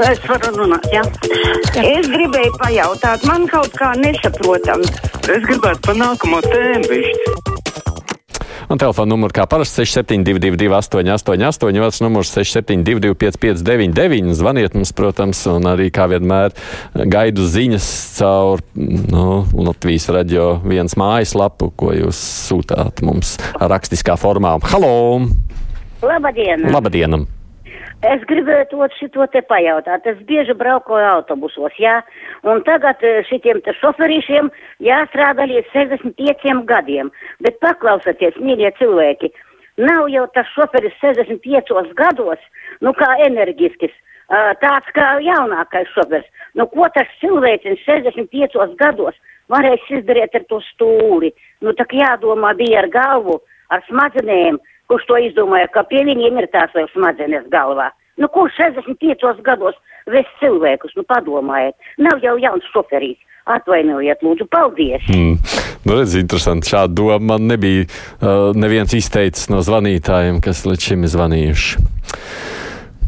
Es 0.00 0.20
varu 0.24 0.52
runāt, 0.56 0.86
jā. 0.88 1.02
jā. 1.76 1.82
Es 1.84 2.06
gribēju 2.08 2.54
pajautāt, 2.56 3.26
man 3.28 3.44
kaut 3.50 3.74
kā 3.76 3.92
nesaprotam. 4.00 4.80
Es 5.28 5.42
gribētu 5.44 5.84
pa 5.84 5.94
nākamo 5.98 6.40
tēmu 6.46 6.88
višķi. 6.88 7.32
Un 8.72 8.80
telefona 8.80 9.10
numurs 9.10 9.34
kā 9.36 9.44
parasti 9.50 9.82
6722, 9.84 10.70
888, 10.72 11.82
otrs 11.84 12.00
numurs 12.00 12.30
672, 12.32 13.12
559, 13.20 14.32
zvaniet 14.38 14.78
mums, 14.78 14.94
protams, 14.96 15.42
un 15.52 15.68
arī 15.74 15.90
kā 15.92 16.06
vienmēr 16.08 16.56
gaidu 17.12 17.44
ziņas 17.52 17.90
caur 18.16 18.64
nu, 18.78 19.42
Latvijas 19.52 20.08
radio 20.16 20.54
viens 20.64 20.96
mājaslapu, 20.96 21.68
ko 21.76 21.92
jūs 21.98 22.24
sūtāt 22.48 23.04
mums 23.04 23.36
rakstiskā 23.60 24.16
formā. 24.16 24.56
Halo! 24.72 25.28
Labdien! 26.00 26.68
Labdien! 26.72 27.22
Es 28.02 28.22
gribētu 28.26 28.82
šito 28.98 29.28
te 29.30 29.44
pajautāt. 29.46 30.06
Es 30.10 30.18
bieži 30.26 30.56
braukoju 30.58 31.06
autobusos, 31.06 31.74
jā, 31.78 32.00
un 32.42 32.64
tagad 32.66 32.98
eh, 33.06 33.20
šitiem 33.28 33.60
te 33.62 33.74
šoferīšiem 33.78 34.50
jāstrādā 34.82 35.46
līdz 35.46 35.70
65 35.70 36.64
gadiem. 36.66 37.12
Bet 37.46 37.60
paklausieties, 37.62 38.40
mīļie 38.42 38.72
cilvēki, 38.80 39.30
nav 39.86 40.10
jau 40.10 40.26
tas 40.34 40.50
šoferis 40.56 40.98
65 40.98 41.94
gados, 41.94 42.42
nu 42.82 42.90
kā 42.98 43.12
enerģiskis, 43.28 43.94
tāds 44.62 44.90
kā 44.96 45.06
jaunākais 45.22 45.94
šoferis. 45.94 46.26
Nu 46.58 46.66
ko 46.72 46.88
tas 46.94 47.08
cilvēks 47.20 47.84
65 47.86 48.76
gados 48.82 49.14
varēs 49.52 49.86
izdarīt 49.90 50.34
ar 50.34 50.44
to 50.50 50.60
stūri? 50.72 51.32
Nu 51.62 51.74
tak 51.78 51.92
jādomā 51.94 52.54
bija 52.58 52.82
ar 52.82 52.90
galvu, 52.90 53.38
ar 53.70 53.86
smadzenēm 53.88 54.58
kurš 54.92 55.08
to 55.08 55.18
izdomāja, 55.24 55.72
ka 55.72 55.86
pie 55.88 56.04
viņiem 56.04 56.42
ir 56.42 56.50
tās 56.52 56.72
vēl 56.76 56.88
smadzenes 56.92 57.48
galvā. 57.52 57.88
Nu, 58.20 58.28
kurš 58.28 58.60
65 58.60 59.40
gados 59.46 59.78
ves 60.12 60.28
cilvēkus, 60.42 60.92
nu 60.98 61.06
padomājiet, 61.08 61.76
nav 62.02 62.20
jau 62.24 62.36
jauns 62.42 62.72
šoferīs. 62.74 63.20
Atvainojiet, 63.50 64.20
lūdzu, 64.22 64.46
paldies! 64.52 65.02
Mm. 65.10 65.40
Nu, 65.82 65.96
redz, 65.96 66.14
interesanti. 66.14 66.70
Šādu 66.70 66.94
domu 67.00 67.32
man 67.32 67.48
nebija 67.50 67.88
uh, 67.88 68.52
neviens 68.54 68.92
izteicis 68.94 69.48
no 69.50 69.64
zvanītājiem, 69.66 70.38
kas 70.44 70.62
līdz 70.68 70.92
šim 70.92 71.08
ir 71.08 71.10
zvanījuši. 71.16 71.88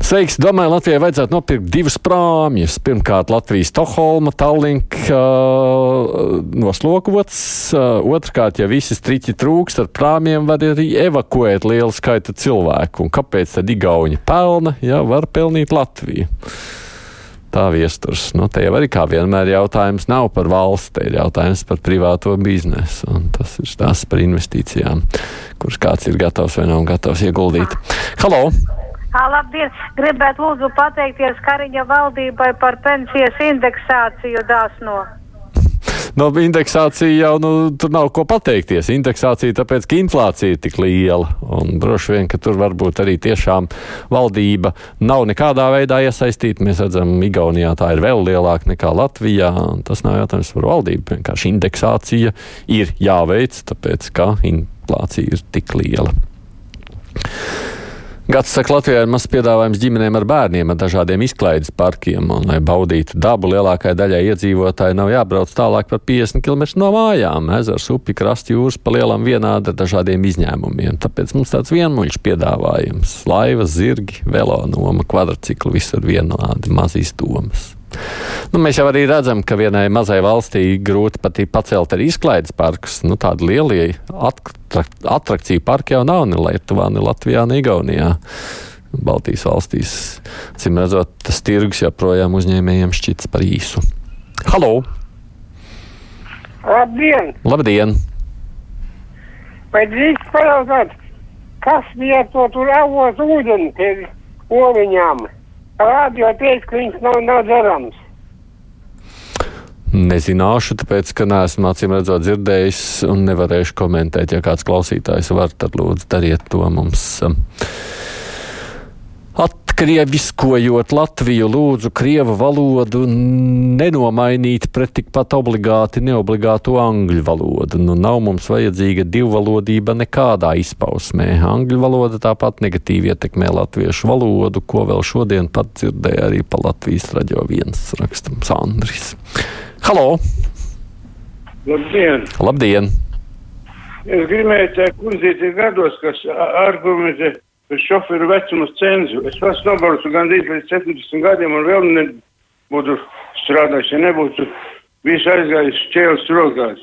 Sveiks! 0.02 0.36
Domāju, 0.42 0.72
Latvijai 0.74 1.00
vajadzētu 1.02 1.32
nopirkt 1.32 1.68
divas 1.72 1.96
prāmjas. 2.02 2.76
Pirmkārt, 2.82 3.30
Latvijas 3.32 3.70
Stokholma, 3.72 4.34
Tallink 4.36 4.96
uh, 5.08 6.40
noslogots. 6.54 7.38
Uh, 7.76 8.02
otrkārt, 8.16 8.60
ja 8.60 8.68
visi 8.70 8.96
striķi 8.98 9.36
trūkst, 9.38 9.80
tad 9.80 9.92
prāmjiem 9.96 10.46
var 10.50 10.64
arī 10.66 10.90
evakuēt 11.06 11.66
lielu 11.68 11.94
skaitu 11.94 12.34
cilvēku. 12.36 13.06
Un 13.06 13.14
kāpēc 13.14 13.56
tad 13.56 13.70
Igauni 13.70 14.20
pelna, 14.20 14.74
ja 14.84 15.00
var 15.06 15.28
pelnīt 15.30 15.72
Latviju? 15.74 16.28
Tā 17.54 17.68
viesturs. 17.70 18.32
Nu, 18.34 18.48
te 18.50 18.64
jau 18.64 18.74
arī 18.74 18.88
kā 18.90 19.04
vienmēr 19.06 19.52
jautājums 19.52 20.08
nav 20.10 20.32
par 20.34 20.50
valsts, 20.50 20.90
te 20.96 21.06
ir 21.06 21.20
jautājums 21.20 21.62
par 21.68 21.78
privāto 21.78 22.34
biznesu. 22.34 23.06
Un 23.14 23.28
tas 23.34 23.60
ir 23.62 23.70
stāsts 23.70 24.10
par 24.10 24.22
investīcijām, 24.24 25.04
kuras 25.62 25.78
kāds 25.78 26.10
ir 26.10 26.18
gatavs 26.18 26.58
vai 26.58 26.66
nav 26.72 26.82
gatavs 26.90 27.22
ieguldīt. 27.30 27.78
Halo! 28.18 28.48
Labdien! 29.14 29.70
Gribētu 29.94 30.42
lūdzu 30.42 30.70
pateikties 30.74 31.38
Kariņa 31.46 31.84
valdībai 31.86 32.54
par 32.58 32.80
pensijas 32.82 33.36
indeksāciju 33.42 34.42
dāsno. 34.48 35.04
No 36.14 36.28
indeksācija 36.38 37.10
jau 37.10 37.38
nu, 37.42 37.50
tur 37.78 37.90
nav 37.90 38.12
ko 38.14 38.22
pateikties. 38.28 38.86
Indeksācija 38.94 39.54
tāpēc, 39.58 39.86
ka 39.90 39.96
inflācija 39.98 40.54
ir 40.54 40.60
tik 40.62 40.76
liela. 40.78 41.26
Un 41.42 41.80
droši 41.82 42.14
vien, 42.14 42.28
ka 42.30 42.38
tur 42.38 42.58
varbūt 42.60 43.02
arī 43.02 43.16
tiešām 43.22 43.66
valdība 44.14 44.74
nav 45.02 45.26
nekādā 45.30 45.66
veidā 45.74 45.98
iesaistīta. 46.06 46.62
Mēs 46.66 46.82
redzam, 46.84 47.16
Igaunijā 47.26 47.74
tā 47.78 47.90
ir 47.96 48.02
vēl 48.04 48.22
lielāka 48.28 48.70
nekā 48.70 48.94
Latvijā. 48.94 49.50
Tas 49.88 50.04
nav 50.06 50.20
jautājums 50.22 50.54
par 50.54 50.70
valdību. 50.70 51.06
Vienkārši 51.16 51.50
indeksācija 51.56 52.34
ir 52.78 52.94
jāveic, 53.02 53.58
tāpēc, 53.72 54.10
ka 54.14 54.34
inflācija 54.46 55.34
ir 55.34 55.46
tik 55.54 55.74
liela. 55.82 56.14
Gads 58.24 58.54
saka, 58.56 58.72
Latvijā 58.72 59.02
ir 59.04 59.10
mazs 59.12 59.28
piedāvājums 59.28 59.76
ģimenēm 59.82 60.14
ar 60.16 60.24
bērniem 60.24 60.70
ar 60.72 60.78
dažādiem 60.80 61.20
izklaides 61.26 61.68
parkiem, 61.76 62.30
un, 62.32 62.46
lai 62.48 62.56
baudītu 62.64 63.18
dabu, 63.20 63.50
lielākajai 63.52 63.98
daļai 63.98 64.20
iedzīvotāji 64.30 64.96
nav 64.96 65.10
jābrauc 65.12 65.52
tālāk 65.52 65.90
par 65.90 66.00
50 66.08 66.40
km 66.40 66.64
no 66.80 66.88
mājām. 66.94 67.52
Ezers, 67.58 67.90
upi, 67.92 68.16
krasti, 68.16 68.56
jūras 68.56 68.80
pa 68.80 68.96
lielam 68.96 69.28
vienādi 69.28 69.74
ar 69.74 69.76
dažādiem 69.76 70.24
izņēmumiem. 70.30 70.96
Tāpēc 71.04 71.36
mums 71.36 71.52
tāds 71.52 71.76
vienmuļš 71.76 72.16
piedāvājums- 72.24 73.12
laivas, 73.34 73.76
zirgi, 73.76 74.24
velonoma, 74.24 75.04
kvadrcikli, 75.04 75.76
visur 75.76 76.00
vienādi, 76.00 76.72
maz 76.72 76.96
izdomas. 76.96 77.74
Nu, 78.54 78.60
mēs 78.62 78.78
jau 78.78 78.86
arī 78.86 79.04
redzam, 79.10 79.40
ka 79.42 79.56
vienai 79.58 79.88
mazai 79.90 80.20
valstī 80.22 80.76
grūti 80.78 81.18
pat 81.22 81.40
pacelt 81.50 81.94
arī 81.96 82.06
izklaides 82.10 82.54
parkus. 82.54 83.00
Nu, 83.02 83.16
tādi 83.20 83.48
lielie 83.48 83.96
attrakciju 84.14 85.64
parki 85.64 85.96
jau 85.96 86.04
nav 86.06 86.28
ne 86.30 86.38
Lietuvā, 86.38 86.86
ne 86.94 87.02
Latvijā, 87.02 87.46
ne 87.50 87.58
Igaunijā. 87.62 88.12
Baltijas 88.94 89.42
valstīs, 89.48 89.92
cim 90.60 90.78
redzot, 90.78 91.10
tas 91.26 91.40
tirgus 91.42 91.82
joprojām 91.82 92.36
uzņēmējiem 92.38 92.92
šķits 92.94 93.30
par 93.32 93.42
īsu. 93.42 93.82
Halo! 94.46 94.84
Labdien! 96.62 97.32
Labdien! 97.42 97.96
Vai 99.74 99.82
drīkst 99.90 100.30
pajautāt, 100.30 100.92
kas 101.66 101.88
bija 101.98 102.22
to 102.30 102.46
tur 102.54 102.70
avot 102.76 103.18
ūdeni 103.18 103.72
pie 103.74 103.90
oliņām? 104.54 105.26
Radio 105.78 106.30
teica, 106.38 106.66
ka 106.70 106.78
viņš 106.78 106.98
nav, 107.02 107.20
nav 107.26 107.44
dzerams. 107.48 108.00
Nezināšu, 109.94 110.74
tāpēc, 110.80 111.10
ka 111.14 111.26
neesmu 111.30 111.68
acīm 111.70 111.94
redzot 111.94 112.22
dzirdējis 112.24 112.80
un 113.06 113.26
nevarēšu 113.28 113.76
komentēt. 113.78 114.34
Ja 114.34 114.42
kāds 114.42 114.66
klausītājs 114.66 115.30
var, 115.34 115.54
tad 115.54 115.78
lūdzu 115.78 116.08
dariet 116.10 116.46
to 116.50 116.66
mums. 116.70 117.04
Atkrieviskojot 119.74 120.92
Latviju, 120.94 121.48
lūdzu 121.50 121.90
krievu 121.98 122.36
valodu 122.38 123.00
nenomainīt 123.10 124.68
pret 124.70 124.92
tikpat 124.94 125.34
obligāti 125.34 125.98
neobligātu 126.06 126.76
angļu 126.78 127.24
valodu. 127.26 127.80
Nu, 127.82 127.96
nav 127.98 128.20
mums 128.22 128.46
vajadzīga 128.52 129.02
divvalodība 129.10 129.96
nekādā 129.98 130.52
izpausmē. 130.62 131.26
Angļu 131.50 131.80
valoda 131.82 132.20
tāpat 132.22 132.62
negatīvi 132.62 133.10
ietekmē 133.10 133.48
latviešu 133.50 134.12
valodu, 134.12 134.62
ko 134.62 134.84
vēl 134.92 135.02
šodien 135.02 135.48
pat 135.50 135.72
dzirdēja 135.80 136.28
arī 136.28 136.44
pa 136.46 136.60
Latvijas 136.62 137.08
raģio 137.16 137.42
viens 137.50 137.80
rakstams 137.98 138.52
Andris. 138.54 139.08
Halo! 139.88 140.20
Labdien! 141.66 142.28
Labdien! 142.38 142.92
Es 144.06 144.22
gribēju 144.30 144.70
teikt, 144.78 145.02
kurzīt 145.02 145.42
ir 145.42 145.58
gados, 145.58 145.98
kas 146.04 146.22
argumentē 146.62 147.34
šoferu 147.72 148.28
vecumu 148.28 148.68
cenzu. 148.78 149.22
Es 149.28 149.38
pats 149.40 149.62
nobraucu 149.66 150.12
gandrīz 150.12 150.48
līdz 150.50 150.72
70 150.72 151.24
gadiem 151.24 151.54
un 151.56 151.68
vēl 151.68 151.86
nebūtu 151.98 152.98
strādājis, 153.44 153.92
ja 153.94 154.02
nebūtu 154.04 154.48
visu 155.08 155.32
aizgājis 155.32 155.86
ķēles 155.94 156.28
rokās. 156.32 156.82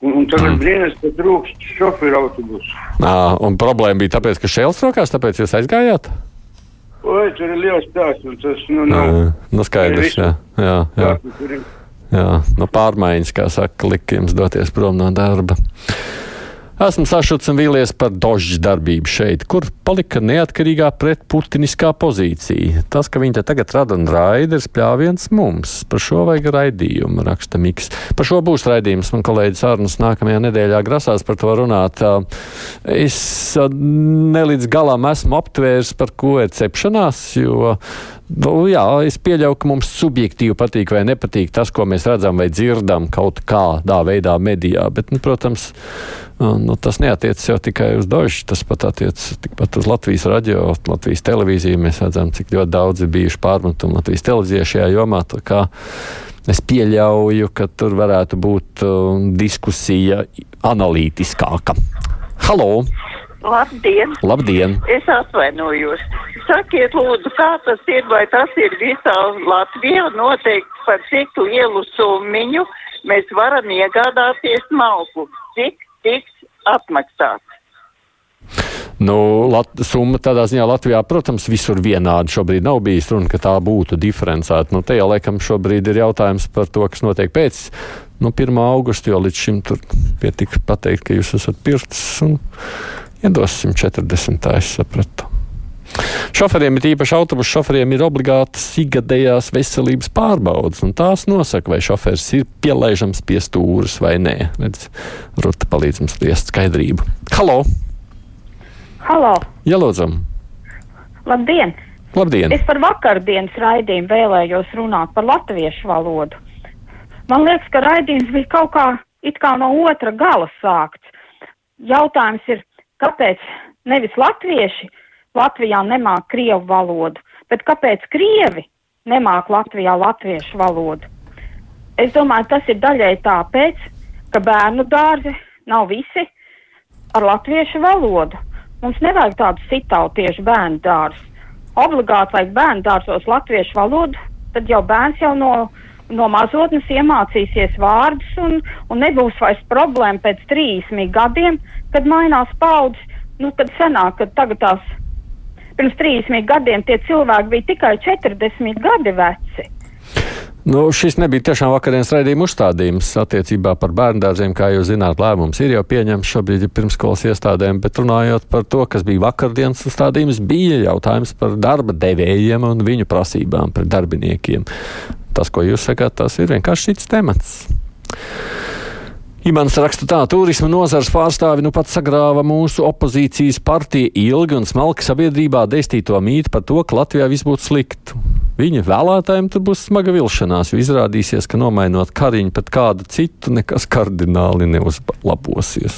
Un, 0.00 0.14
un 0.16 0.28
tagad 0.30 0.54
mm. 0.54 0.60
brīnās, 0.62 0.94
ka 1.02 1.10
trūkst 1.18 1.66
šoferu 1.76 2.22
autobusu. 2.22 2.70
Nā, 3.02 3.14
un 3.44 3.58
problēma 3.60 4.00
bija 4.00 4.14
tāpēc, 4.16 4.40
ka 4.40 4.48
šēles 4.48 4.80
rokās, 4.86 5.12
tāpēc 5.12 5.42
jūs 5.42 5.52
aizgājāt? 5.58 6.08
Oi, 7.00 7.26
tur 7.36 7.52
ir 7.52 7.60
liels 7.60 7.84
stāsts, 7.90 8.24
un 8.28 8.38
tas, 8.40 8.64
nu, 8.72 8.86
nav. 8.88 9.12
Nā, 9.12 9.28
nu 9.56 9.66
skaidrs, 9.66 10.16
jā, 10.16 10.32
jā, 10.60 10.78
jā. 10.96 11.12
Jā, 12.10 12.40
nu 12.58 12.66
pārmaiņas, 12.66 13.30
kā 13.36 13.44
saka, 13.52 13.86
lika 13.92 14.16
jums 14.16 14.34
doties 14.34 14.72
prom 14.74 14.96
no 14.98 15.12
darba. 15.14 15.54
Esmu 16.80 17.02
sašuts 17.04 17.50
un 17.52 17.58
vīlies 17.58 17.90
par 17.92 18.14
dožģu 18.16 18.56
darbību 18.64 19.10
šeit, 19.12 19.42
kur 19.52 19.66
palika 19.84 20.22
neatkarīgā 20.24 20.86
pretputiniskā 20.96 21.90
pozīcija. 22.00 22.86
Tas, 22.88 23.10
ka 23.12 23.20
viņi 23.20 23.36
te 23.36 23.42
tagad 23.50 23.74
rada 23.76 23.98
un 23.98 24.06
raida, 24.08 24.56
ir 24.56 24.64
spļāviens 24.64 25.28
mums. 25.36 25.74
Par 25.92 26.00
šo 26.00 26.22
vajag 26.30 26.48
raidījumu, 26.56 27.20
raksta 27.26 27.60
Miks. 27.60 27.92
Par 28.16 28.28
šo 28.30 28.40
būs 28.46 28.64
raidījums. 28.64 29.10
Man 29.12 29.26
kolēģis 29.28 29.66
Arnus 29.68 29.98
nākamajā 30.00 30.40
nedēļā 30.46 30.80
grasās 30.86 31.26
par 31.28 31.36
to 31.42 31.52
runāt. 31.60 32.00
Es 32.88 33.18
ne 33.60 34.46
līdz 34.48 34.70
galam 34.72 35.04
esmu 35.12 35.36
aptvērs, 35.36 35.92
par 36.00 36.14
ko 36.16 36.38
ir 36.40 36.48
cepšanās, 36.56 37.20
jo 37.42 37.76
Nu, 38.30 38.52
jā, 38.70 38.82
es 39.02 39.16
pieļauju, 39.18 39.56
ka 39.58 39.66
mums 39.66 39.88
subjektīvi 39.90 40.54
patīk 40.58 40.92
vai 40.94 41.02
nepatīk 41.08 41.50
tas, 41.54 41.72
ko 41.74 41.82
mēs 41.88 42.06
redzam 42.06 42.38
vai 42.38 42.46
dzirdam 42.52 43.08
kaut 43.10 43.40
kādā 43.48 43.96
veidā 44.06 44.36
medijā. 44.38 44.84
Bet, 44.94 45.10
nu, 45.10 45.18
protams, 45.22 45.70
nu, 46.38 46.76
tas 46.78 47.00
neatiecas 47.02 47.48
jau 47.48 47.58
tikai 47.58 47.96
uz 47.98 48.06
dažu. 48.10 48.44
Tas 48.52 48.62
pat 48.66 48.86
attiecas 48.92 49.34
tikpat 49.42 49.80
uz 49.80 49.88
Latvijas 49.90 50.28
radio, 50.30 50.68
Latvijas 50.86 51.26
televīziju. 51.26 51.80
Mēs 51.82 51.98
redzam, 52.04 52.30
cik 52.36 52.54
ļoti 52.54 52.74
daudz 52.76 53.02
ir 53.02 53.10
bijuši 53.16 53.40
pārmetumi 53.42 53.98
Latvijas 53.98 54.26
televīzijā 54.28 54.68
šajā 54.74 54.90
jomā. 54.94 55.24
Es 56.50 56.62
pieļauju, 56.62 57.50
ka 57.54 57.66
tur 57.68 57.98
varētu 57.98 58.38
būt 58.40 58.86
uh, 58.86 59.26
diskusija 59.42 60.22
analītiskāka. 60.70 61.74
Halo! 62.46 62.70
Labdien! 63.42 64.12
Labdien! 64.22 64.76
Es 64.88 65.06
atvainojos. 65.08 66.00
Sakiet, 66.44 66.92
lūdzu, 66.96 67.30
kā 67.38 67.50
tas 67.64 67.80
ir, 67.88 68.04
vai 68.10 68.26
tas 68.32 68.50
ir 68.60 68.74
visā 68.80 69.16
Latvijā 69.48 70.10
noteikti 70.16 70.84
par 70.86 71.00
cik 71.08 71.40
lielu 71.40 71.84
summiņu 71.94 72.66
mēs 73.08 73.30
varam 73.36 73.70
iegādāties 73.72 74.66
malku? 74.76 75.28
Cik 75.56 75.80
tiks 76.04 76.44
atmaksāts? 76.68 77.46
Nu, 79.00 79.16
Lat 79.48 79.80
summa 79.88 80.20
tādā 80.20 80.44
ziņā 80.44 80.66
Latvijā, 80.68 81.00
protams, 81.08 81.46
visur 81.48 81.80
vienāda. 81.80 82.28
Šobrīd 82.28 82.66
nav 82.66 82.82
bijis 82.84 83.08
runa, 83.08 83.30
ka 83.32 83.40
tā 83.40 83.54
būtu 83.64 83.96
diferencēta. 83.96 84.74
Nu, 84.76 84.84
te 84.84 84.98
jau 84.98 85.08
laikam 85.08 85.40
šobrīd 85.40 85.88
ir 85.88 86.02
jautājums 86.02 86.50
par 86.52 86.68
to, 86.68 86.84
kas 86.92 87.00
notiek 87.06 87.32
pēc 87.32 87.62
nu, 88.20 88.28
1. 88.28 88.60
augusta, 88.60 89.14
jo 89.14 89.22
līdz 89.24 89.44
šim 89.46 89.62
tur 89.64 89.80
pietika 90.20 90.60
pateikt, 90.68 91.06
ka 91.08 91.16
jūs 91.16 91.32
esat 91.40 91.56
pirts 91.64 92.02
un 92.26 92.36
iedosim 93.22 93.74
40. 93.76 94.56
es 94.56 94.74
sapratu. 94.78 95.28
Šoferiem, 96.36 96.76
ir 96.78 96.92
īpaši 96.92 97.16
autobusu 97.16 97.56
šoferiem, 97.56 97.92
ir 97.96 98.04
obligātas 98.06 98.62
ikgadējās 98.78 99.50
veselības 99.54 100.10
pārbaudas, 100.14 100.84
un 100.86 100.94
tās 100.96 101.26
nosaka, 101.28 101.72
vai 101.72 101.80
šoferis 101.82 102.28
ir 102.38 102.46
pielaižams 102.62 103.24
pie 103.26 103.40
stūres 103.42 103.98
vai 104.02 104.14
nē. 104.22 104.36
Redz, 104.62 104.86
Ruta 105.42 105.66
palīdz 105.70 106.04
mums 106.04 106.14
spriest 106.16 106.54
skaidrību. 106.54 107.06
Halo! 107.34 107.62
Halo! 109.08 109.34
Ielūdzam! 109.66 110.20
Labdien! 111.26 111.74
Labdien! 112.14 112.54
Es 112.54 112.62
par 112.66 112.80
vakardienas 112.82 113.54
raidījumu 113.58 114.10
vēlējos 114.10 114.72
runāt 114.78 115.12
par 115.14 115.26
latviešu 115.26 115.90
valodu. 115.90 116.38
Man 117.30 117.46
liekas, 117.46 117.68
ka 117.74 117.82
raidījums 117.84 118.30
bija 118.34 118.50
kaut 118.50 118.72
kā 118.74 118.86
it 119.26 119.38
kā 119.42 119.54
no 119.60 119.70
otra 119.86 120.12
gala 120.16 120.48
sākts. 120.62 121.06
Jautājums 121.90 122.44
ir, 122.52 122.60
kāpēc 123.02 123.42
nevis 123.88 124.16
latvieši 124.20 124.90
Latvijā 125.38 125.84
nemāk 125.86 126.26
krievu 126.32 126.64
valodu, 126.66 127.22
bet 127.50 127.62
kāpēc 127.68 128.02
krievi 128.10 128.64
nemāk 129.06 129.50
Latvijā 129.50 129.94
latviešu 129.98 130.58
valodu? 130.58 131.06
Es 132.00 132.12
domāju, 132.14 132.48
tas 132.50 132.68
ir 132.72 132.80
daļai 132.82 133.14
tāpēc, 133.22 133.78
ka 134.32 134.40
bērnu 134.42 134.86
dārzi 134.90 135.34
nav 135.70 135.90
visi 135.90 136.24
ar 137.14 137.26
latviešu 137.26 137.82
valodu. 137.82 138.38
Mums 138.82 138.98
nevajag 139.04 139.36
tādu 139.36 139.66
sitautiešu 139.68 140.42
bērnu 140.46 140.80
dārzu. 140.84 141.26
Obligāti 141.78 142.36
vajag 142.36 142.54
bērnu 142.56 142.84
dārzos 142.86 143.26
latviešu 143.28 143.76
valodu, 143.76 144.18
tad 144.54 144.70
jau 144.70 144.80
bērns 144.86 145.20
jau 145.22 145.34
no, 145.38 145.52
no 146.10 146.28
mazotnes 146.32 146.86
iemācīsies 146.90 147.78
vārdus 147.80 148.38
un, 148.42 148.58
un 148.90 149.02
nebūs 149.04 149.38
vairs 149.40 149.60
problēma 149.72 150.22
pēc 150.24 150.42
30 150.52 151.12
gadiem, 151.14 151.60
kad 151.94 152.08
mainās 152.08 152.50
paudzes. 152.62 153.06
Nu, 153.40 153.54
kad 153.56 153.70
senāk, 153.78 154.18
kad 154.18 154.34
tagad 154.36 154.60
tās 154.60 154.88
pirms 155.78 155.94
30 155.96 156.44
gadiem 156.48 156.84
tie 156.84 156.98
cilvēki 157.06 157.52
bija 157.54 157.68
tikai 157.72 157.94
40 158.04 158.82
gadi 158.84 159.14
veci. 159.16 159.70
Nu, 160.64 160.82
šis 160.92 161.16
nebija 161.16 161.46
tiešām 161.48 161.70
vakardienas 161.72 162.10
raidījuma 162.12 162.44
uzstādījums 162.44 163.08
attiecībā 163.22 163.72
par 163.80 163.94
bērndārziem. 163.96 164.52
Kā 164.56 164.68
jūs 164.74 164.90
zināt, 164.90 165.22
lēmums 165.22 165.60
ir 165.64 165.72
jau 165.72 165.80
pieņemts 165.88 166.34
šobrīd 166.34 166.66
ir 166.66 166.72
pirmskolas 166.76 167.24
iestādēm, 167.30 167.80
bet 167.80 167.96
runājot 167.98 168.44
par 168.52 168.66
to, 168.68 168.84
kas 168.92 169.06
bija 169.08 169.24
vakardienas 169.24 169.80
uzstādījums, 169.88 170.42
bija 170.44 170.82
jautājums 170.84 171.32
par 171.40 171.56
darba 171.56 171.96
devējiem 171.96 172.68
un 172.68 172.84
viņu 172.84 173.08
prasībām 173.08 173.72
pret 173.72 173.88
darbiniekiem. 173.88 174.68
Tas, 175.36 175.50
ko 175.52 175.64
jūs 175.66 175.84
sakāt, 175.86 176.16
tas 176.20 176.38
ir 176.40 176.50
vienkārši 176.50 176.92
cits 176.92 177.10
temats. 177.10 177.60
Imants 179.40 179.78
raksta 179.80 180.04
tā, 180.04 180.18
turisma 180.28 180.66
nozars 180.68 181.08
pārstāvi 181.14 181.62
nu 181.64 181.70
pat 181.72 181.88
sagrāva 181.88 182.42
mūsu 182.44 182.84
opozīcijas 182.84 183.56
partija 183.64 184.10
ilgi 184.20 184.58
un 184.58 184.66
smalki 184.68 185.06
sabiedrībā 185.06 185.62
destīto 185.72 186.18
mītu 186.20 186.52
par 186.52 186.66
to, 186.68 186.82
ka 186.84 186.98
Latvijā 186.98 187.28
viss 187.32 187.46
būtu 187.48 187.64
slikti. 187.70 188.18
Viņa 188.60 188.82
vēlētājiem 188.84 189.48
tur 189.48 189.64
būs 189.64 189.86
smaga 189.88 190.12
vilšanās, 190.12 190.74
jo 190.74 190.80
izrādīsies, 190.82 191.48
ka 191.48 191.56
nomainot 191.56 192.12
kariņu 192.12 192.52
pret 192.52 192.68
kādu 192.74 193.06
citu, 193.08 193.54
nekas 193.56 193.88
kardināli 193.88 194.68
neuzlabosies. 194.74 195.96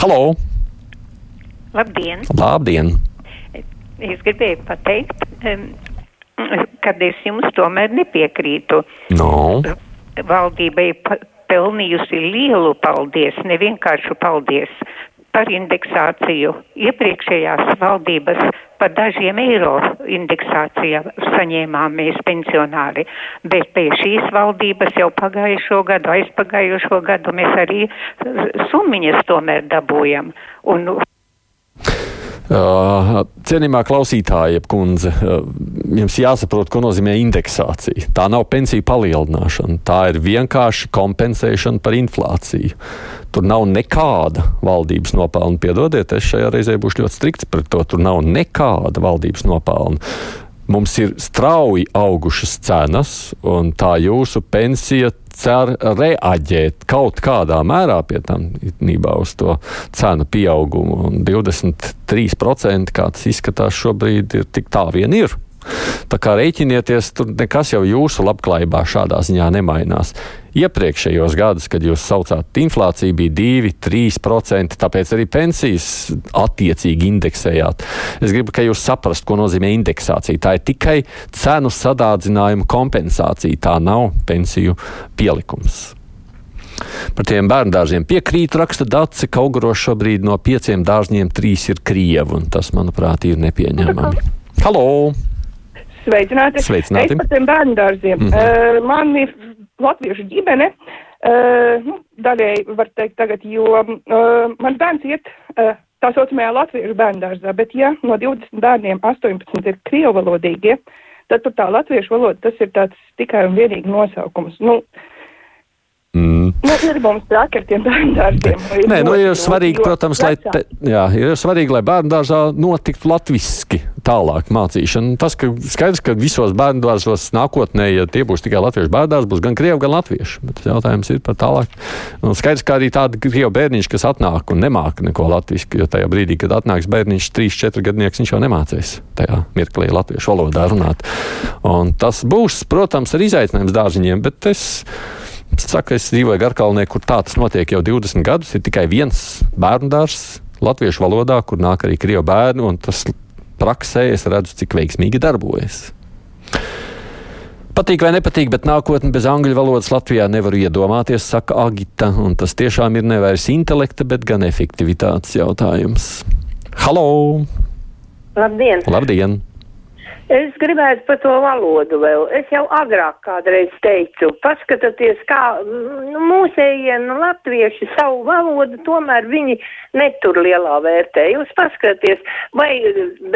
Halo! 0.00 0.32
Labdien! 1.76 2.24
Labdien! 2.32 2.94
Es 4.00 4.24
gribēju 4.24 4.64
pateikt, 4.64 5.28
um, 5.44 5.68
kad 6.84 7.02
es 7.02 7.18
jums 7.26 7.48
tomēr 7.56 7.92
nepiekrītu. 7.96 8.82
No. 9.16 9.62
Valdībai 10.16 10.90
pa 11.04 11.18
pelnījusi 11.50 12.20
lielu 12.32 12.74
paldies, 12.82 13.36
ne 13.44 13.58
vienkāršu 13.60 14.16
paldies 14.22 14.72
par 15.36 15.50
indeksāciju. 15.52 16.54
Iepriekšējās 16.80 17.74
valdības 17.80 18.40
par 18.80 18.92
dažiem 18.96 19.36
eiro 19.42 19.74
indeksācijā 20.18 21.02
saņēmām 21.34 21.98
mēs 22.00 22.16
pensionāri, 22.28 23.04
bet 23.44 23.68
pie 23.76 23.90
šīs 24.00 24.30
valdības 24.32 24.96
jau 25.00 25.10
pagājušo 25.20 25.82
gadu, 25.90 26.14
aizpagājušo 26.14 27.02
gadu 27.04 27.36
mēs 27.36 27.52
arī 27.66 27.84
summiņas 28.72 29.28
tomēr 29.28 29.68
dabūjam. 29.72 30.32
Un, 30.72 30.88
cienījamā 32.46 33.82
klausītāja, 33.88 34.62
kundze, 34.70 35.10
uh, 35.10 35.42
jums 35.98 36.18
jāsaprot, 36.20 36.70
ko 36.70 36.82
nozīmē 36.84 37.16
indeksācija. 37.18 38.10
Tā 38.14 38.28
nav 38.30 38.46
pensiju 38.52 38.84
palielināšana, 38.86 39.80
tā 39.86 40.00
ir 40.12 40.20
vienkārši 40.22 40.90
kompensēšana 40.94 41.82
par 41.82 41.96
inflāciju. 41.98 42.76
Tur 43.34 43.44
nav 43.44 43.66
nekāda 43.68 44.46
valdības 44.64 45.16
nopelna. 45.18 45.60
Piedodiet, 45.60 46.14
es 46.16 46.30
šajā 46.30 46.52
reizē 46.54 46.78
būšu 46.80 47.02
ļoti 47.02 47.18
strikts 47.18 47.48
par 47.50 47.66
to. 47.68 47.82
Tur 47.84 48.00
nav 48.00 48.22
nekāda 48.24 49.02
valdības 49.02 49.44
nopelna. 49.48 50.00
Mums 50.66 50.96
ir 50.98 51.14
strauji 51.22 51.86
augušas 51.94 52.56
cenas, 52.66 53.12
un 53.46 53.70
tā 53.78 53.96
jūsu 54.02 54.42
pensija 54.42 55.12
cer 55.36 55.74
reaģēt 55.78 56.86
kaut 56.90 57.20
kādā 57.22 57.60
mērā 57.66 58.00
pie 58.08 58.22
tam 58.24 58.48
īstenībā 58.58 59.14
uz 59.20 59.36
to 59.38 59.58
cenu 59.96 60.26
pieaugumu. 60.26 60.98
Un 61.10 61.24
23% 61.28 62.94
kā 62.96 63.10
tas 63.12 63.26
izskatās 63.30 63.76
šobrīd 63.76 64.40
ir 64.40 64.48
tik 64.50 64.72
tā 64.72 64.88
vien 64.96 65.14
ir. 65.16 65.36
Tā 66.06 66.18
kā 66.22 66.36
rēķinieties, 66.38 67.10
tur 67.18 67.30
nekas 67.32 67.72
jau 67.74 67.82
jūsu 67.86 68.24
labklājībā 68.26 68.84
šādā 68.86 69.18
ziņā 69.26 69.48
nemainās. 69.56 70.12
Iepriekšējos 70.56 71.34
gados, 71.36 71.66
kad 71.68 71.84
jūs 71.84 72.04
saucāt 72.06 72.60
inflāciju, 72.62 73.16
bija 73.18 73.34
2-3%, 73.36 74.78
tāpēc 74.80 75.12
arī 75.16 75.26
pensijas 75.28 75.88
attiecīgi 76.32 77.10
indeksējāt. 77.10 77.84
Es 78.22 78.32
gribu, 78.32 78.54
ka 78.56 78.64
jūs 78.64 78.86
saprastu, 78.86 79.28
ko 79.28 79.40
nozīmē 79.42 79.74
indeksācija. 79.76 80.40
Tā 80.40 80.56
ir 80.56 80.64
tikai 80.70 80.96
cenu 81.36 81.72
sadārdzinājuma 81.74 82.64
kompensācija, 82.70 83.60
tā 83.68 83.76
nav 83.82 84.14
pensiju 84.30 84.78
pielikums. 85.18 85.90
Par 87.16 87.24
tiem 87.28 87.48
bērnu 87.48 87.72
dārziem 87.72 88.04
piekrīt, 88.08 88.56
raksta 88.60 88.84
Dārsa, 88.88 89.28
ka 89.28 89.44
auguros 89.44 89.80
šobrīd 89.80 90.24
no 90.26 90.36
pieciem 90.36 90.84
dārziem 90.86 91.30
trīs 91.32 91.68
ir 91.72 91.80
krievi, 91.84 92.36
un 92.36 92.50
tas, 92.52 92.72
manuprāt, 92.76 93.24
ir 93.28 93.40
nepieņemami. 93.40 94.28
Halo! 94.64 94.84
Sveicināti! 96.06 96.62
Sveicināti. 96.62 97.14
Es 97.16 97.20
par 97.20 97.30
tiem 97.32 97.48
bērnu 97.48 97.74
dārziem. 97.78 98.20
Mm 98.20 98.28
-hmm. 98.30 98.78
uh, 98.78 98.84
man 98.86 99.16
ir 99.16 99.32
latviešu 99.82 100.28
ģimene, 100.30 100.70
uh, 100.72 101.84
nu, 101.84 101.98
daļēji 102.26 102.76
var 102.78 102.92
teikt 102.94 103.16
tagad, 103.16 103.44
jo 103.44 103.66
uh, 103.74 103.90
mans 104.62 104.78
bērns 104.78 105.04
iet 105.04 105.26
uh, 105.56 105.74
tā 106.04 106.12
saucamajā 106.14 106.52
latviešu 106.52 106.94
bērnu 106.94 107.22
dārzā, 107.24 107.52
bet 107.56 107.74
ja 107.74 107.94
no 108.02 108.16
20 108.16 108.62
bērniem 108.62 109.02
18 109.02 109.66
ir 109.66 109.78
krievu 109.88 110.14
valodīgie, 110.20 110.78
tad 111.28 111.42
tur 111.42 111.52
tā 111.58 111.68
latviešu 111.70 112.14
valoda 112.14 112.38
tas 112.40 112.60
ir 112.60 112.70
tāds 112.70 112.96
tikai 113.18 113.46
un 113.48 113.58
vienīgi 113.58 113.90
nosaukums. 113.90 114.60
Nu, 114.60 114.82
Mm. 116.16 116.52
Nu, 116.64 116.74
ir 116.88 116.98
mums 117.04 117.24
traki 117.28 117.60
ar 117.60 117.64
tiem 117.68 117.82
bērndārziem. 117.84 118.62
Nē, 118.88 119.02
nu, 119.04 119.12
ir 119.20 119.34
svarīgi, 119.36 119.82
protams, 119.84 120.22
lai, 120.24 120.32
te, 120.40 120.62
jā, 120.86 121.02
ir 121.12 121.34
svarīgi, 121.36 121.74
lai 121.76 121.82
bērndārzā 121.84 122.38
notiktu 122.56 123.10
latviski 123.10 123.82
tālāk 124.06 124.48
mācīšana. 124.54 125.16
Tas, 125.20 125.36
ka 125.36 125.50
skaidrs, 125.60 126.00
ka 126.04 126.14
visos 126.16 126.54
bērndārzos 126.56 127.28
nākotnē, 127.36 127.90
ja 127.92 128.06
tie 128.08 128.24
būs 128.28 128.44
tikai 128.46 128.62
latviešu 128.64 128.92
bērndārs, 128.94 129.28
būs 129.28 129.42
gan 129.44 129.58
krievi, 129.58 129.80
gan 129.82 129.92
latvieši. 129.96 130.40
Bet 130.46 130.62
jautājums 130.64 131.12
ir 131.12 131.20
par 131.26 131.36
tālāk. 131.42 131.76
Un 132.24 132.38
skaidrs, 132.38 132.64
ka 132.64 132.78
arī 132.78 132.88
tāda 132.94 133.20
krievu 133.20 133.52
bērniņš, 133.58 133.90
kas 133.92 134.06
atnāk 134.08 134.54
un 134.54 134.64
nemāka 134.64 135.04
neko 135.04 135.28
latviski, 135.34 135.82
jo 135.82 135.90
tajā 135.90 136.08
brīdī, 136.12 136.38
kad 136.40 136.54
atnāks 136.62 136.88
bērniņš, 136.92 137.28
3-4 137.36 137.84
gadnieks, 137.90 138.22
viņš 138.22 138.32
jau 138.32 138.42
nemācīs 138.46 138.96
tajā 139.20 139.42
mirklī 139.58 139.90
latviešu 139.92 140.32
valodā 140.32 140.64
runāt. 140.72 141.04
Un 141.66 141.92
tas 141.98 142.22
būs, 142.24 142.62
protams, 142.70 143.12
arī 143.16 143.28
izaicinājums 143.28 143.74
dārziņiem, 143.76 144.24
bet 144.24 144.52
es 144.54 144.66
Saka, 145.56 145.96
es 145.96 146.10
dzīvoju 146.12 146.40
Garkalnē, 146.40 146.84
kur 146.90 147.04
tā 147.04 147.20
tas 147.24 147.36
notiek 147.40 147.70
jau 147.72 147.82
20 147.84 148.24
gadus. 148.26 148.52
Ir 148.56 148.64
tikai 148.66 148.86
viens 148.90 149.20
bērnu 149.56 149.88
dārzs 149.92 150.40
latviešu 150.64 151.04
valodā, 151.04 151.38
kur 151.46 151.60
nāk 151.62 151.86
arī 151.86 151.98
krievu 152.00 152.24
bērnu, 152.26 152.66
un 152.70 152.80
tas 152.80 153.04
praksē 153.60 154.08
es 154.12 154.26
redzu, 154.28 154.56
cik 154.60 154.76
veiksmīgi 154.76 155.20
darbojas. 155.22 155.86
Patīk 157.76 158.06
vai 158.06 158.14
nepatīk, 158.14 158.48
bet 158.48 158.64
nākotni 158.64 159.10
bez 159.12 159.26
angļu 159.28 159.52
valodas 159.56 159.90
Latvijā 159.92 160.30
nevaru 160.32 160.62
iedomāties, 160.62 161.26
saka 161.28 161.58
Agita. 161.66 162.08
Un 162.08 162.32
tas 162.40 162.56
tiešām 162.56 162.96
ir 162.96 163.04
nevis 163.04 163.50
intelekta, 163.52 164.06
bet 164.08 164.24
gan 164.24 164.46
efektivitātes 164.48 165.36
jautājums. 165.36 166.06
Halo! 166.86 167.44
Labdien! 168.36 168.80
Labdien! 168.88 169.36
Es 170.26 170.56
gribētu 170.58 171.04
par 171.06 171.20
to 171.22 171.32
valodu 171.38 172.00
vēl. 172.02 172.24
Es 172.34 172.48
jau 172.50 172.64
agrāk 172.74 173.20
kādreiz 173.22 173.70
teicu, 173.84 174.32
paskatieties, 174.42 175.20
kā 175.28 175.42
nu, 175.62 176.18
mūsējie 176.18 176.96
nu, 177.04 177.20
latvieši 177.20 177.86
savu 177.92 178.24
valodu 178.26 178.80
tomēr 178.82 179.28
viņi 179.30 179.54
netur 179.94 180.40
lielā 180.42 180.80
vērtē. 180.82 181.28
Jūs 181.30 181.52
paskatieties, 181.54 182.24
vai 182.58 182.72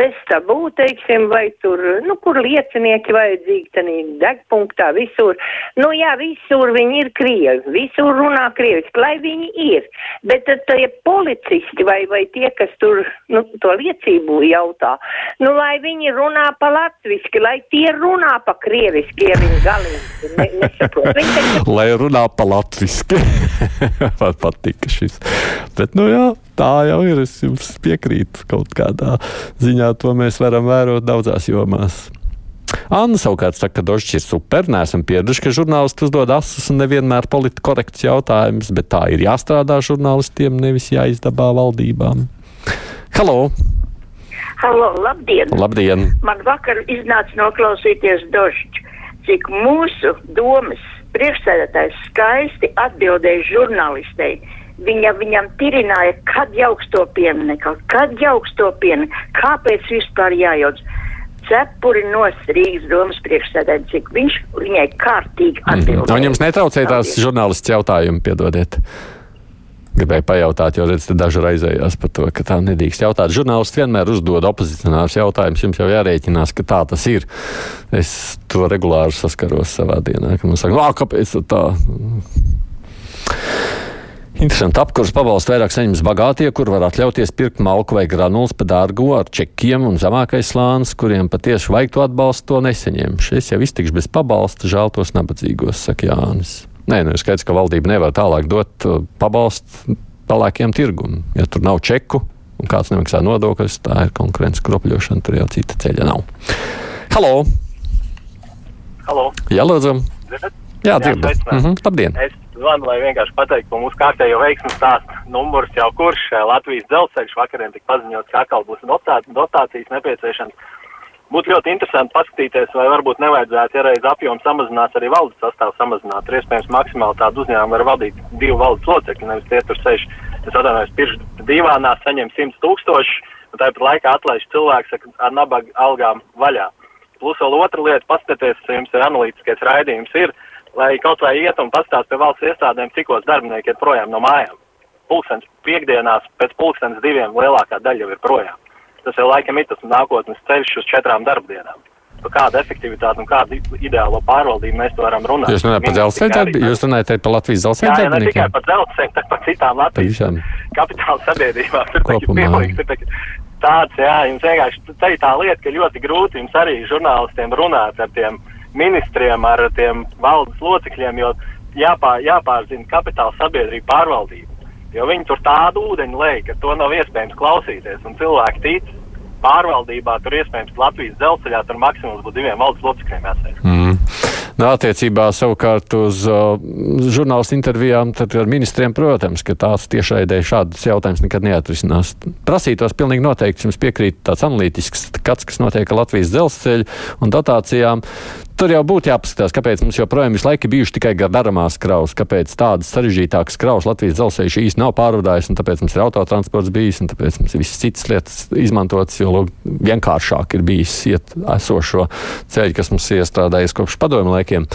bez 0.01 0.19
tabū, 0.33 0.73
teiksim, 0.81 1.29
vai 1.31 1.45
tur, 1.63 1.79
nu, 2.03 2.17
kur 2.27 2.41
liecinieki 2.43 3.15
vajadzīgi 3.15 3.71
tanī 3.79 3.97
degpunktā, 4.25 4.91
visur. 4.99 5.39
Nu, 5.79 5.93
jā, 5.95 6.17
visur 6.19 6.75
viņi 6.75 7.05
ir 7.05 7.13
krievi, 7.15 7.77
visur 7.77 8.11
runā 8.19 8.49
krieviski, 8.59 8.99
lai 8.99 9.15
viņi 9.23 9.53
ir. 9.69 9.87
Bet 10.27 10.43
tad 10.51 10.67
tie 10.67 10.91
policisti 11.07 11.87
vai, 11.87 12.01
vai 12.11 12.25
tie, 12.35 12.51
kas 12.59 12.75
tur, 12.83 13.05
nu, 13.31 13.47
to 13.63 13.79
liecību 13.79 14.43
jautā, 14.51 14.97
nu, 15.39 15.55
lai 15.55 15.79
viņi 15.87 16.19
runā 16.19 16.51
pa 16.59 16.75
latviski, 16.81 17.41
lai 17.43 17.59
tie 17.73 17.91
runā 17.97 18.37
pa 18.45 18.55
krieviski, 18.61 19.31
ja 19.31 19.39
viņi 19.41 19.59
galīgi 19.65 20.31
ne, 20.37 20.47
nesaprot. 20.63 21.11
Viņi 21.17 21.35
taču... 21.37 21.75
Lai 21.77 21.89
runā 22.01 22.25
pa 22.33 22.47
latviski. 22.49 23.19
Man 24.21 24.39
patika 24.41 24.93
šis. 24.93 25.19
Bet, 25.79 25.97
nu 25.99 26.09
jā, 26.11 26.31
tā 26.59 26.73
jau 26.91 27.03
ir. 27.09 27.21
Es 27.21 27.37
jums 27.45 27.75
piekrītu 27.85 28.47
kaut 28.51 28.73
kādā 28.77 29.19
ziņā. 29.61 29.93
To 30.01 30.15
mēs 30.17 30.41
varam 30.41 30.69
vērot 30.71 31.05
daudzās 31.05 31.51
jomās. 31.51 32.07
Anna 32.91 33.19
savukārt 33.19 33.59
saka, 33.59 33.81
ka 33.81 33.87
Dožs 33.87 34.15
ir 34.17 34.23
super. 34.25 34.69
Nesam 34.71 35.03
pieraduši, 35.07 35.45
ka 35.45 35.55
žurnālisti 35.55 36.07
uzdod 36.07 36.31
asus 36.35 36.71
un 36.73 36.81
nevienmēr 36.81 37.29
politiski 37.31 37.67
korekts 37.67 38.07
jautājums, 38.07 38.71
bet 38.75 38.89
tā 38.95 39.05
ir 39.15 39.27
jāstrādā 39.27 39.81
žurnālistiem, 39.85 40.57
nevis 40.63 40.91
jāizdabā 40.95 41.51
valdībām. 41.59 42.29
Halo! 43.19 43.51
Halo, 44.61 44.93
labdien! 45.01 45.49
Labdien! 45.57 46.03
Man 46.21 46.43
vakar 46.45 46.83
iznāca 46.93 47.33
noklausīties 47.39 48.27
Dožģi, 48.35 48.83
cik 49.25 49.47
mūsu 49.49 50.13
domas 50.37 50.83
priekšsēdētājs 51.15 51.97
skaisti 52.11 52.69
atbildēja 52.83 53.47
žurnālistei. 53.49 54.35
Viņa 54.85 55.15
viņam 55.17 55.49
tirināja, 55.61 56.13
kad 56.29 56.53
jauks 56.57 56.89
to 56.93 57.07
pieminiektu, 57.17 57.73
kad 57.93 58.13
jauks 58.21 58.53
to 58.61 58.69
pieminiektu, 58.85 59.23
kāpēc 59.41 59.89
vispār 59.93 60.37
jājauc. 60.37 60.83
Cepuri 61.49 62.03
no 62.13 62.27
Rīgas 62.53 62.85
domas 62.93 63.17
priekšsēdētāja, 63.25 63.87
cik 63.95 64.13
viņš 64.13 64.37
viņai 64.61 64.85
kārtīgi 65.01 65.65
atbildēja. 65.65 66.05
Mm. 66.05 66.19
Un 66.21 66.29
jums 66.29 66.43
netraucēja 66.45 66.93
tās 66.93 67.15
žurnālists 67.17 67.73
jautājumi, 67.73 68.21
piedodiet. 68.29 68.77
Gribēju 69.91 70.23
pajautāt, 70.23 70.79
jo 70.79 70.87
redzat, 70.87 71.17
daži 71.19 71.43
raizējās 71.43 71.97
par 72.01 72.13
to, 72.15 72.29
ka 72.35 72.45
tā 72.47 72.61
nedrīkst 72.63 73.03
jautāt. 73.03 73.35
Žurnālisti 73.35 73.83
vienmēr 73.83 74.13
uzdod 74.13 74.47
opozicionārus 74.47 75.19
jautājumus. 75.19 75.65
Jums 75.67 75.81
jau 75.83 75.89
jārēķinās, 75.91 76.55
ka 76.55 76.67
tā 76.71 76.85
tas 76.93 77.07
ir. 77.11 77.27
Es 77.91 78.39
to 78.51 78.69
regulāri 78.71 79.17
saskaros 79.17 79.75
savā 79.81 79.99
dienā, 80.07 80.37
ka 80.39 80.47
man 80.47 80.61
saka, 80.61 80.77
no, 80.79 80.87
kāpēc 80.95 81.35
tā? 81.51 81.65
Interesanti, 84.41 84.81
apkurss 84.81 85.13
pabalstu 85.13 85.53
vairāk 85.53 85.75
saņems 85.75 86.01
bagātie, 86.07 86.47
kur 86.57 86.71
var 86.73 86.87
atļauties 86.87 87.35
pirkt 87.37 87.59
malku 87.61 87.99
vai 87.99 88.07
granulas 88.09 88.55
pa 88.57 88.65
dārgu 88.65 89.11
ar 89.19 89.29
čekiem, 89.29 89.85
un 89.91 90.01
zemākais 90.01 90.55
slānis, 90.55 90.95
kuriem 90.97 91.29
patiesi 91.29 91.75
vajag 91.75 91.93
to 91.93 92.07
atbalstu, 92.07 92.47
to 92.55 92.63
nesaņemšu. 92.65 93.37
Es 93.37 93.53
jau 93.53 93.61
iztikšu 93.61 93.99
bez 93.99 94.09
pabalsta, 94.09 94.71
žēl 94.71 94.95
tos 94.97 95.13
nabadzīgos, 95.19 95.85
saka 95.91 96.09
Jānis. 96.09 96.70
Nē, 96.91 97.05
nu 97.07 97.15
skaidrs, 97.21 97.47
ka 97.47 97.55
valdība 97.55 97.93
nevar 97.93 98.11
tālāk 98.17 98.49
dot 98.51 98.87
uh, 98.89 99.03
pabalstu 99.23 99.95
pelēkiem 100.31 100.75
tirgum. 100.75 101.21
Ja 101.39 101.47
tur 101.47 101.63
nav 101.67 101.79
čeku 101.87 102.25
un 102.61 102.69
kāds 102.71 102.91
nemaksā 102.93 103.23
nodokļus, 103.25 103.79
tā 103.87 104.07
ir 104.07 104.15
konkurences 104.17 104.63
kropļošana, 104.67 105.23
tur 105.25 105.39
jau 105.39 105.47
cita 105.55 105.79
ceļa 105.81 106.09
nav. 106.11 106.25
Halo! 107.15 107.45
Halo. 109.07 109.31
Jā, 109.51 109.65
lūdzu! 109.67 109.95
Jā, 110.85 110.97
dzirdu. 111.03 111.25
sveicināt. 111.25 111.55
Mhm, 111.57 111.79
labdien! 111.85 112.15
Es 112.25 112.35
zvanu, 112.57 112.87
lai 112.89 112.99
vienkārši 113.03 113.35
pateiktu 113.37 113.71
par 113.73 113.83
mūsu 113.83 113.99
kārtējo 114.01 114.39
veiksmu 114.43 114.71
stāstu. 114.77 115.17
Numurs 115.33 115.73
jau 115.77 115.89
kurš 115.97 116.23
eh, 116.33 116.45
Latvijas 116.49 116.87
dzelzceļš 116.93 117.35
vakariem 117.37 117.75
tika 117.75 117.87
paziņots, 117.95 118.31
ka 118.33 118.45
atkal 118.45 118.65
būs 118.69 118.85
dotā- 118.89 119.21
dotācijas 119.29 119.91
nepieciešams. 119.93 120.69
Būtu 121.31 121.53
ļoti 121.53 121.71
interesanti 121.71 122.11
paskatīties, 122.17 122.73
vai 122.75 122.89
varbūt 122.91 123.21
nevajadzētu, 123.23 123.77
ja 123.79 123.83
reiz 123.87 124.07
apjoms 124.11 124.43
samazinās, 124.43 124.95
arī 124.99 125.13
valdes 125.13 125.39
sastāvu 125.39 125.77
samazināt. 125.79 126.27
Ir 126.27 126.41
iespējams 126.41 126.71
maksimāli 126.75 127.19
tādu 127.21 127.45
uzņēmumu 127.45 127.77
var 127.77 127.85
vadīt 127.87 128.17
divu 128.41 128.57
valdes 128.59 128.89
locekļu, 128.91 129.29
nevis 129.29 129.47
tie 129.47 129.61
tur 129.69 129.79
sēž. 129.79 130.07
Es 130.41 130.49
atvainojos, 130.51 130.91
pirms 130.97 131.45
divānā 131.47 131.93
saņem 132.03 132.33
100 132.35 132.59
tūkstoši, 132.65 133.21
un 133.53 133.63
tāpat 133.63 133.79
laikā 133.87 134.15
atlaiž 134.19 134.47
cilvēks 134.51 134.97
ar- 134.99 135.37
nabaga 135.37 135.71
algām 135.87 136.19
vaļā. 136.35 136.67
Plus 137.23 137.39
vēl 137.39 137.55
otra 137.61 137.85
lieta, 137.87 138.09
paskatieties, 138.11 138.67
jums 138.67 138.91
ir 138.95 139.07
analītiskais 139.07 139.63
raidījums, 139.69 140.15
ir, 140.19 140.33
lai 140.75 140.97
kaut 140.99 141.23
vai 141.23 141.37
iet 141.39 141.59
un 141.63 141.71
pastāst 141.71 142.09
pie 142.11 142.19
valsts 142.19 142.43
iestādēm, 142.43 142.91
cikos 142.97 143.23
darbinieki 143.31 143.71
ir 143.71 143.79
projām 143.79 144.11
no 144.11 144.19
mājām. 144.19 144.59
Pulkstens 145.07 145.47
piekdienās 145.63 146.27
pēc 146.43 146.59
pulkstens 146.59 146.99
diviem 147.03 147.39
lielākā 147.39 147.79
daļa 147.79 148.03
jau 148.03 148.11
ir 148.11 148.19
projām. 148.19 148.59
Tas 149.07 149.21
jau 149.21 149.29
laikam 149.31 149.61
ir 149.61 149.69
tas 149.71 149.81
nākotnes 149.87 150.41
ceļš 150.49 150.77
uz 150.83 150.91
četrām 150.91 151.25
darbdienām. 151.29 151.87
Par 152.21 152.33
kādu 152.35 152.59
efektivitāti 152.61 153.23
un 153.23 153.29
kādu 153.29 153.57
ideālo 153.81 154.21
pārvaldību 154.29 154.77
mēs 154.77 154.97
varam 154.99 155.25
runāt. 155.25 155.53
Jūs 155.55 155.65
runājat 155.65 155.87
par 155.87 155.95
dzelzceļa 155.97 156.35
darbību, 156.35 156.67
jūs 156.69 156.85
runājat 156.85 157.13
par 157.25 157.33
Latvijas 157.33 157.63
dzelzceļa 157.65 157.95
jā, 157.97 158.11
ne 158.13 158.21
tikai 158.27 158.49
par 158.57 158.67
dzelzceļu, 158.67 159.13
bet 159.17 159.31
par 159.31 159.41
citām 159.47 159.81
Latvijas 159.81 160.21
kapitāla 160.77 161.25
sabiedrībām. 161.31 161.95
Tur 161.95 162.05
taču 162.11 162.37
taču 162.91 163.09
tāds, 163.61 163.97
jā, 164.01 164.17
jums 164.29 164.45
vienkārši 164.45 164.97
te 165.01 165.13
ir 165.15 165.21
tā 165.23 165.33
lieta, 165.41 165.61
ka 165.65 165.73
ļoti 165.75 166.03
grūti 166.05 166.41
jums 166.41 166.57
arī 166.61 166.77
žurnālistiem 166.91 167.57
runāt 167.57 168.01
ar 168.01 168.13
tiem 168.17 168.39
ministriem, 168.77 169.45
ar 169.45 169.65
tiem 169.77 170.05
valdes 170.23 170.61
locekļiem, 170.65 171.21
jo 171.21 171.33
jāpār, 171.79 172.25
jāpārzina 172.27 172.87
kapitāla 172.91 173.37
sabiedrība 173.39 173.89
pārvaldība. 173.91 174.50
Jo 174.95 175.07
viņi 175.07 175.29
tur 175.29 175.39
tādu 175.47 175.85
ūdeņu 175.93 176.19
lej, 176.19 176.41
ka 176.49 176.57
to 176.63 176.75
nav 176.79 176.95
iespējams 176.97 177.37
klausīties, 177.39 178.01
un 178.07 178.17
cilvēki 178.19 178.65
tic 178.65 178.89
pārvaldībā, 179.41 180.19
tur 180.25 180.37
iespējams 180.41 180.77
Latvijas 180.81 181.17
dzelzceļā, 181.21 181.63
tur 181.69 181.79
maksimums 181.81 182.25
būtu 182.25 182.41
diviem 182.41 182.61
valdes 182.61 182.85
locekļiem 182.85 183.29
jāsēž. 183.31 183.63
Mm. 183.65 183.95
Nu, 184.61 184.67
attiecībā 184.69 185.31
savukārt 185.33 185.95
uz 185.97 186.21
uh, 186.29 186.59
žurnālistu 187.15 187.57
intervijām 187.57 188.11
ar 188.21 188.51
ministriem, 188.51 188.93
protams, 188.97 189.45
ka 189.47 189.57
tāds 189.57 189.87
tiešraidē 189.89 190.43
šādas 190.45 190.85
jautājumas 190.85 191.25
nekad 191.25 191.47
neatrisinās. 191.47 192.13
Prasītos 192.45 192.93
pilnīgi 192.99 193.25
noteikti, 193.25 193.65
jums 193.65 193.81
piekrīt 193.81 194.21
tāds 194.27 194.45
analītisks 194.45 195.09
skats, 195.15 195.49
kas 195.49 195.63
notiek 195.63 195.95
Latvijas 195.97 196.35
dzelzceļu 196.35 196.89
un 197.25 197.33
dotācijām. 197.33 198.05
Tur 198.61 198.75
jau 198.75 198.83
būtu 198.85 199.09
jāpaskatās, 199.09 199.55
kāpēc 199.57 199.81
mums 199.81 199.97
joprojām 199.97 200.35
visu 200.37 200.45
laiku 200.45 200.69
bijuši 200.69 200.93
tikai 200.99 201.15
gardarāmās 201.17 201.79
kravas, 201.81 202.13
kāpēc 202.13 202.51
tādas 202.61 202.91
sarežģītākas 202.93 203.57
kravas 203.57 203.87
Latvijas 203.89 204.19
dzelzceļš 204.19 204.59
īsti 204.61 204.83
nav 204.83 204.93
pārvadājis, 204.99 205.49
un 205.49 205.57
tāpēc 205.57 205.81
mums 205.81 205.97
ir 205.97 206.03
autotransports 206.05 206.69
bijis, 206.75 206.99
un 207.01 207.09
tāpēc 207.09 207.39
mums 207.41 207.57
ir 207.57 207.63
visas 207.63 207.81
citas 207.81 208.05
lietas 208.13 208.37
izmantotas, 208.53 209.17
jo 209.17 209.33
lūk, 209.33 209.49
vienkāršāk 209.65 210.59
ir 210.59 210.67
bijis 210.69 210.93
iet 211.09 211.33
esošo 211.57 212.11
ceļu, 212.53 212.77
kas 212.77 212.93
mums 212.93 213.09
ir 213.09 213.25
iestrādājies 213.25 213.77
kopš 213.81 213.97
padomju 214.03 214.37
laikiem. 214.37 214.69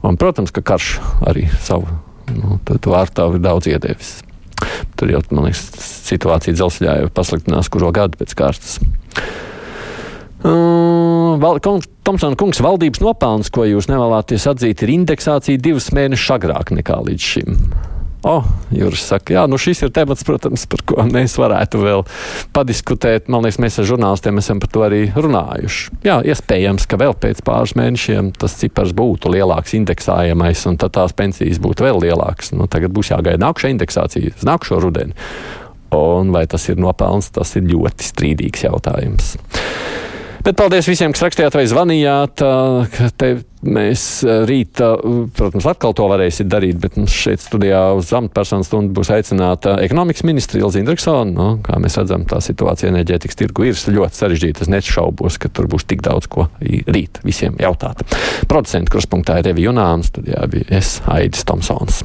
Un, 0.00 0.16
protams, 0.16 0.56
ka 0.56 0.64
karš 0.72 0.94
arī 1.28 1.44
savu 1.60 1.92
nu, 2.32 2.56
vārtāvu 2.64 3.36
ir 3.36 3.44
daudz 3.44 3.68
iedevis. 3.68 4.22
Tur 4.96 5.12
jau, 5.12 5.20
man 5.36 5.50
liekas, 5.50 5.66
situācija 6.08 6.56
dzelzceļā 6.56 7.02
jau 7.02 7.16
pasliktinās 7.20 7.68
kuro 7.68 7.92
gadu 7.92 8.16
pēc 8.16 8.32
kārtas. 8.40 8.78
Uh, 10.46 11.34
Val- 11.42 11.58
kungs- 11.60 11.90
Tomsona 12.06 12.38
kungs, 12.38 12.60
valdības 12.62 13.02
nopelns, 13.02 13.50
ko 13.50 13.64
jūs 13.66 13.88
nevēlaties 13.90 14.46
atzīt, 14.46 14.84
ir 14.86 14.94
indeksācija 14.94 15.58
divus 15.58 15.90
mēnešus 15.90 16.36
agrāk 16.38 16.70
nekā 16.70 17.00
līdz 17.02 17.30
šim. 17.34 17.56
O, 18.26 18.40
oh, 18.40 18.46
Juris 18.74 19.04
saka, 19.06 19.34
jā, 19.36 19.42
nu 19.46 19.58
šis 19.60 19.84
ir 19.86 19.90
temats, 19.94 20.24
protams, 20.26 20.64
par 20.70 20.80
ko 20.88 21.04
mēs 21.06 21.36
varētu 21.38 21.78
vēl 21.82 22.00
padiskutēt. 22.56 23.28
Man 23.30 23.44
liekas, 23.44 23.60
mēs 23.62 23.78
ar 23.78 23.86
žurnālistiem 23.86 24.40
esam 24.40 24.62
par 24.62 24.72
to 24.74 24.82
arī 24.86 25.02
runājuši. 25.14 25.98
Jā, 26.06 26.16
iespējams, 26.32 26.88
ka 26.90 26.98
vēl 26.98 27.14
pēc 27.22 27.42
pāris 27.46 27.76
mēnešiem 27.78 28.32
tas 28.40 28.56
cipars 28.58 28.94
būtu 28.96 29.30
lielāks, 29.34 29.76
indeksējamais, 29.78 30.64
un 30.70 30.78
tad 30.82 30.96
tās 30.96 31.14
pensijas 31.14 31.62
būtu 31.62 31.86
vēl 31.86 32.02
lielākas. 32.06 32.50
Nu, 32.56 32.66
tagad 32.70 32.94
būs 32.96 33.12
jāgaida 33.12 33.42
nākamā 33.44 33.76
indeksācija 33.76 34.34
nākamā 34.46 34.82
rudeni. 34.82 35.14
Un 35.94 36.34
vai 36.34 36.48
tas 36.50 36.66
ir 36.66 36.82
nopelns, 36.82 37.30
tas 37.30 37.54
ir 37.54 37.68
ļoti 37.70 38.10
strīdīgs 38.10 38.66
jautājums. 38.66 39.36
Bet 40.46 40.54
paldies 40.54 40.86
visiem, 40.86 41.10
kas 41.10 41.24
rakstījāt 41.24 41.56
vai 41.58 41.64
zvanījāt. 41.66 42.42
Te 43.18 43.30
mēs 43.66 44.02
rīt, 44.46 44.78
protams, 45.34 45.66
atkal 45.66 45.96
to 45.98 46.04
varēsim 46.06 46.46
darīt, 46.46 46.78
bet 46.78 46.94
mums 47.00 47.16
šeit 47.18 47.42
studijā 47.42 47.80
uz 47.98 48.12
amatpersonu 48.14 48.62
stundu 48.62 48.94
būs 48.94 49.10
aicināta 49.16 49.74
ekonomikas 49.82 50.22
ministra 50.28 50.60
Ilza 50.62 50.78
Indriksona. 50.78 51.26
Nu, 51.34 51.48
kā 51.66 51.80
mēs 51.82 51.98
redzam, 51.98 52.28
tā 52.30 52.38
situācija 52.46 52.92
enerģētikas 52.92 53.40
tirgu 53.42 53.66
ir 53.66 53.82
ļoti 53.96 54.20
sarežģīta. 54.20 54.62
Es 54.62 54.70
nešaubos, 54.70 55.40
ka 55.42 55.50
tur 55.50 55.66
būs 55.72 55.88
tik 55.90 56.06
daudz 56.06 56.30
ko 56.30 56.46
rīt 56.62 57.18
visiem 57.26 57.58
jautāt. 57.58 58.06
Producentu 58.46 58.94
kruspunktā 58.94 59.40
ir 59.40 59.50
Revi 59.50 59.66
Junāns, 59.66 60.14
studijā 60.14 60.46
bija 60.52 60.70
es, 60.78 61.00
Aidis 61.10 61.42
Tomsons. 61.48 62.04